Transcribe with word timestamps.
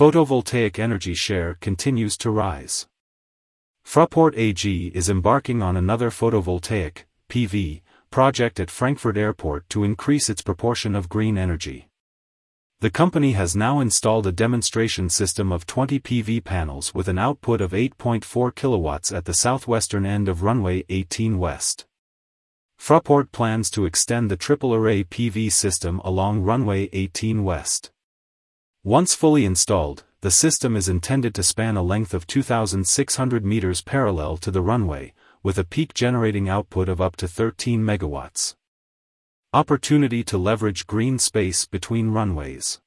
Photovoltaic 0.00 0.78
energy 0.78 1.12
share 1.12 1.58
continues 1.60 2.16
to 2.16 2.30
rise. 2.30 2.86
Fraport 3.86 4.32
AG 4.34 4.86
is 4.94 5.10
embarking 5.10 5.60
on 5.60 5.76
another 5.76 6.08
photovoltaic, 6.08 7.04
PV, 7.28 7.82
project 8.10 8.58
at 8.58 8.70
Frankfurt 8.70 9.18
Airport 9.18 9.68
to 9.68 9.84
increase 9.84 10.30
its 10.30 10.40
proportion 10.40 10.94
of 10.96 11.10
green 11.10 11.36
energy. 11.36 11.88
The 12.80 12.88
company 12.88 13.32
has 13.32 13.54
now 13.54 13.80
installed 13.80 14.26
a 14.26 14.32
demonstration 14.32 15.10
system 15.10 15.52
of 15.52 15.66
20 15.66 16.00
PV 16.00 16.44
panels 16.44 16.94
with 16.94 17.06
an 17.06 17.18
output 17.18 17.60
of 17.60 17.72
8.4 17.72 18.54
kilowatts 18.54 19.12
at 19.12 19.26
the 19.26 19.34
southwestern 19.34 20.06
end 20.06 20.30
of 20.30 20.42
runway 20.42 20.82
18 20.88 21.38
West. 21.38 21.84
Fraport 22.80 23.32
plans 23.32 23.70
to 23.72 23.84
extend 23.84 24.30
the 24.30 24.38
triple 24.38 24.74
array 24.74 25.04
PV 25.04 25.52
system 25.52 25.98
along 25.98 26.40
runway 26.40 26.88
18 26.94 27.44
West. 27.44 27.90
Once 28.84 29.14
fully 29.14 29.44
installed, 29.44 30.04
the 30.22 30.30
system 30.30 30.74
is 30.74 30.88
intended 30.88 31.34
to 31.34 31.42
span 31.42 31.76
a 31.76 31.82
length 31.82 32.14
of 32.14 32.26
2,600 32.26 33.44
meters 33.44 33.82
parallel 33.82 34.38
to 34.38 34.50
the 34.50 34.62
runway, 34.62 35.12
with 35.42 35.58
a 35.58 35.64
peak 35.64 35.92
generating 35.92 36.48
output 36.48 36.88
of 36.88 36.98
up 36.98 37.14
to 37.14 37.28
13 37.28 37.82
megawatts. 37.82 38.54
Opportunity 39.52 40.24
to 40.24 40.38
leverage 40.38 40.86
green 40.86 41.18
space 41.18 41.66
between 41.66 42.12
runways. 42.12 42.80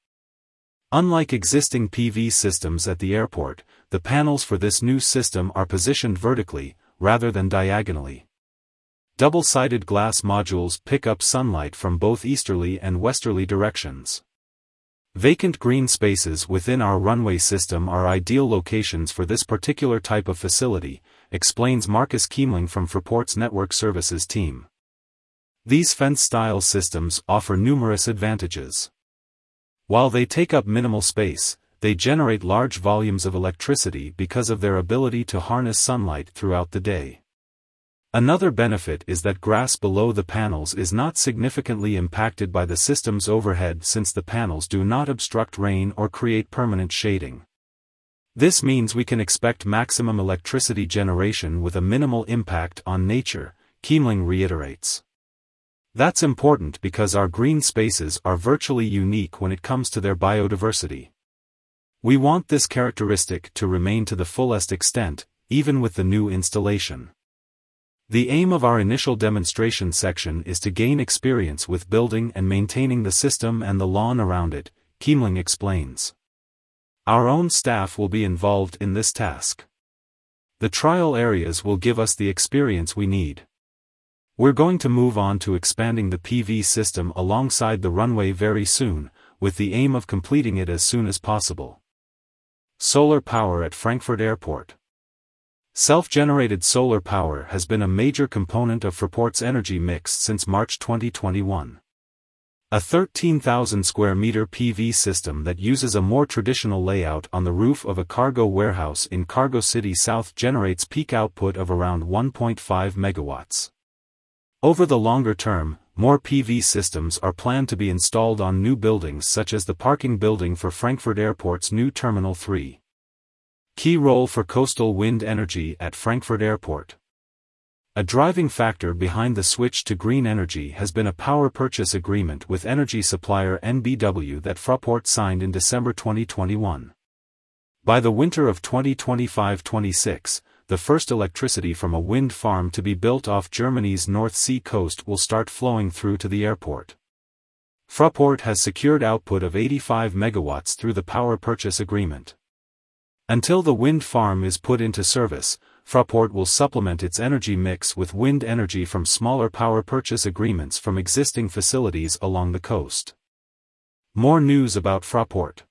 Unlike 0.92 1.32
existing 1.32 1.90
PV 1.90 2.32
systems 2.32 2.88
at 2.88 2.98
the 2.98 3.16
airport, 3.16 3.64
the 3.92 4.00
panels 4.00 4.44
for 4.44 4.58
this 4.58 4.82
new 4.82 5.00
system 5.00 5.52
are 5.54 5.68
positioned 5.68 6.18
vertically, 6.18 6.76
rather 7.00 7.32
than 7.32 7.50
diagonally. 7.50 8.26
Double-sided 9.18 9.86
glass 9.86 10.22
modules 10.22 10.80
pick 10.84 11.06
up 11.06 11.22
sunlight 11.22 11.76
from 11.76 12.00
both 12.00 12.26
easterly 12.26 12.80
and 12.80 13.00
westerly 13.00 13.46
directions. 13.46 14.24
Vacant 15.16 15.60
green 15.60 15.88
spaces 15.88 16.50
within 16.50 16.82
our 16.82 16.98
runway 16.98 17.38
system 17.38 17.88
are 17.88 18.08
ideal 18.08 18.50
locations 18.50 19.12
for 19.12 19.28
this 19.28 19.44
particular 19.44 20.00
type 20.00 20.28
of 20.28 20.40
facility, 20.40 21.04
explains 21.32 21.88
Marcus 21.88 22.26
Kiemling 22.26 22.68
from 22.68 22.88
Fraport's 22.88 23.38
Network 23.38 23.74
Services 23.74 24.26
team. 24.26 24.66
These 25.68 25.94
fence-style 25.94 26.62
systems 26.62 27.22
offer 27.28 27.56
numerous 27.56 28.08
advantages. 28.08 28.90
While 29.86 30.10
they 30.10 30.26
take 30.26 30.52
up 30.52 30.66
minimal 30.66 31.02
space, 31.02 31.58
they 31.82 31.94
generate 31.94 32.44
large 32.44 32.80
volumes 32.80 33.28
of 33.28 33.36
electricity 33.36 34.10
because 34.18 34.50
of 34.50 34.62
their 34.62 34.78
ability 34.78 35.26
to 35.26 35.40
harness 35.40 35.78
sunlight 35.78 36.30
throughout 36.30 36.72
the 36.72 36.80
day. 36.80 37.23
Another 38.16 38.52
benefit 38.52 39.04
is 39.08 39.24
that 39.24 39.42
grass 39.42 39.76
below 39.76 40.12
the 40.12 40.24
panels 40.24 40.76
is 40.76 40.94
not 40.94 41.18
significantly 41.18 41.96
impacted 41.96 42.52
by 42.52 42.64
the 42.64 42.78
system's 42.78 43.28
overhead 43.28 43.84
since 43.84 44.12
the 44.12 44.22
panels 44.22 44.68
do 44.68 44.86
not 44.86 45.10
obstruct 45.10 45.58
rain 45.58 45.92
or 45.98 46.10
create 46.10 46.52
permanent 46.52 46.92
shading. 46.92 47.42
This 48.36 48.62
means 48.62 48.94
we 48.94 49.04
can 49.04 49.20
expect 49.20 49.66
maximum 49.66 50.20
electricity 50.20 50.86
generation 50.86 51.64
with 51.64 51.76
a 51.76 51.82
minimal 51.82 52.24
impact 52.26 52.84
on 52.86 53.08
nature, 53.08 53.56
Kiemling 53.82 54.28
reiterates. 54.28 55.02
That's 55.96 56.22
important 56.22 56.80
because 56.82 57.16
our 57.16 57.28
green 57.28 57.62
spaces 57.62 58.22
are 58.24 58.38
virtually 58.38 58.86
unique 58.86 59.42
when 59.42 59.52
it 59.52 59.64
comes 59.64 59.90
to 59.90 60.00
their 60.00 60.16
biodiversity. 60.16 61.10
We 62.04 62.18
want 62.18 62.50
this 62.50 62.68
characteristic 62.68 63.52
to 63.56 63.66
remain 63.66 64.06
to 64.06 64.16
the 64.16 64.24
fullest 64.24 64.72
extent, 64.72 65.26
even 65.50 65.82
with 65.82 65.96
the 65.96 66.04
new 66.04 66.30
installation. 66.30 67.10
The 68.10 68.30
aim 68.30 68.52
of 68.52 68.64
our 68.64 68.80
initial 68.80 69.16
demonstration 69.16 69.92
section 69.92 70.44
is 70.44 70.60
to 70.60 70.72
gain 70.72 71.00
experience 71.00 71.68
with 71.68 71.90
building 71.90 72.32
and 72.36 72.48
maintaining 72.48 73.04
the 73.04 73.12
system 73.12 73.64
and 73.64 73.80
the 73.80 73.88
lawn 73.88 74.20
around 74.20 74.54
it, 74.54 74.72
Kiemling 75.00 75.38
explains. 75.38 76.14
Our 77.08 77.28
own 77.28 77.50
staff 77.50 77.98
will 77.98 78.10
be 78.10 78.24
involved 78.24 78.78
in 78.80 78.94
this 78.94 79.12
task. 79.12 79.66
The 80.60 80.70
trial 80.70 81.16
areas 81.16 81.64
will 81.64 81.78
give 81.78 82.00
us 82.00 82.16
the 82.16 82.30
experience 82.30 82.96
we 82.96 83.08
need. 83.08 83.48
We're 84.38 84.54
going 84.54 84.78
to 84.80 84.90
move 84.90 85.18
on 85.18 85.40
to 85.40 85.56
expanding 85.56 86.10
the 86.10 86.18
PV 86.18 86.66
system 86.66 87.12
alongside 87.16 87.82
the 87.82 87.92
runway 87.92 88.32
very 88.32 88.66
soon, 88.66 89.12
with 89.40 89.58
the 89.58 89.74
aim 89.74 89.96
of 89.96 90.08
completing 90.08 90.58
it 90.58 90.70
as 90.70 90.84
soon 90.84 91.06
as 91.06 91.20
possible. 91.20 91.82
Solar 92.80 93.22
power 93.22 93.64
at 93.64 93.76
Frankfurt 93.76 94.22
Airport. 94.22 94.76
Self-generated 95.76 96.64
solar 96.64 97.02
power 97.02 97.48
has 97.50 97.66
been 97.66 97.82
a 97.82 97.88
major 97.88 98.28
component 98.28 98.84
of 98.84 98.94
Fraport's 98.94 99.42
energy 99.42 99.80
mix 99.80 100.12
since 100.12 100.46
March 100.46 100.78
2021. 100.78 101.80
A 102.72 102.80
13,000 102.80 103.84
square 103.84 104.14
meter 104.14 104.46
PV 104.46 104.94
system 104.94 105.46
that 105.46 105.58
uses 105.58 105.96
a 105.96 106.02
more 106.02 106.28
traditional 106.28 106.84
layout 106.84 107.28
on 107.34 107.44
the 107.44 107.52
roof 107.52 107.86
of 107.86 107.98
a 107.98 108.06
cargo 108.06 108.46
warehouse 108.46 109.08
in 109.08 109.26
Cargo 109.26 109.62
City 109.62 109.96
South 109.96 110.36
generates 110.36 110.86
peak 110.86 111.12
output 111.12 111.58
of 111.58 111.72
around 111.72 112.04
1.5 112.04 112.94
megawatts. 112.94 113.72
Over 114.62 114.86
the 114.86 115.00
longer 115.00 115.34
term, 115.34 115.80
more 115.96 116.20
PV 116.20 116.64
systems 116.64 117.18
are 117.24 117.34
planned 117.34 117.70
to 117.70 117.76
be 117.76 117.90
installed 117.90 118.40
on 118.40 118.62
new 118.62 118.76
buildings 118.76 119.26
such 119.28 119.56
as 119.56 119.66
the 119.66 119.74
parking 119.74 120.18
building 120.18 120.56
for 120.56 120.70
Frankfurt 120.70 121.18
Airport's 121.18 121.72
new 121.72 121.90
Terminal 121.90 122.36
3. 122.36 122.80
Key 123.76 123.98
role 123.98 124.28
for 124.28 124.44
coastal 124.44 124.94
wind 124.94 125.24
energy 125.24 125.76
at 125.80 125.96
Frankfurt 125.96 126.42
Airport. 126.42 126.96
A 127.96 128.04
driving 128.04 128.48
factor 128.48 128.94
behind 128.94 129.36
the 129.36 129.44
switch 129.44 129.84
to 129.84 129.96
green 129.96 130.26
energy 130.26 130.70
has 130.72 130.92
been 130.92 131.08
a 131.08 131.14
power 131.14 131.50
purchase 131.50 131.94
agreement 131.94 132.48
with 132.48 132.66
energy 132.66 133.02
supplier 133.02 133.60
EnBW 133.62 134.42
that 134.44 134.58
Fraport 134.58 135.06
signed 135.06 135.44
in 135.44 135.52
December 135.52 135.92
2021. 135.92 136.94
By 137.84 138.00
the 138.00 138.12
winter 138.12 138.48
of 138.48 138.62
2025-26, 138.62 140.42
the 140.68 140.78
first 140.78 141.12
electricity 141.12 141.74
from 141.74 141.94
a 141.94 142.00
wind 142.00 142.32
farm 142.32 142.72
to 142.72 142.82
be 142.82 142.94
built 142.94 143.28
off 143.28 143.52
Germany's 143.52 144.08
North 144.08 144.36
Sea 144.36 144.60
coast 144.60 145.06
will 145.08 145.18
start 145.18 145.50
flowing 145.50 145.92
through 145.92 146.18
to 146.18 146.30
the 146.30 146.46
airport. 146.46 146.96
Fraport 147.90 148.42
has 148.42 148.62
secured 148.62 149.04
output 149.04 149.44
of 149.44 149.56
85 149.56 150.14
megawatts 150.14 150.78
through 150.78 150.94
the 150.94 151.04
power 151.04 151.38
purchase 151.38 151.80
agreement. 151.80 152.34
Until 153.34 153.64
the 153.64 153.74
wind 153.74 154.04
farm 154.04 154.44
is 154.44 154.60
put 154.60 154.80
into 154.80 155.04
service, 155.04 155.58
Fraport 155.84 156.34
will 156.34 156.46
supplement 156.46 157.02
its 157.02 157.20
energy 157.20 157.56
mix 157.56 157.98
with 157.98 158.14
wind 158.14 158.44
energy 158.44 158.86
from 158.86 159.08
smaller 159.08 159.50
power 159.50 159.82
purchase 159.82 160.24
agreements 160.24 160.78
from 160.78 161.00
existing 161.00 161.50
facilities 161.50 162.16
along 162.22 162.52
the 162.52 162.60
coast. 162.60 163.16
More 164.14 164.40
news 164.40 164.76
about 164.76 165.02
Fraport. 165.02 165.64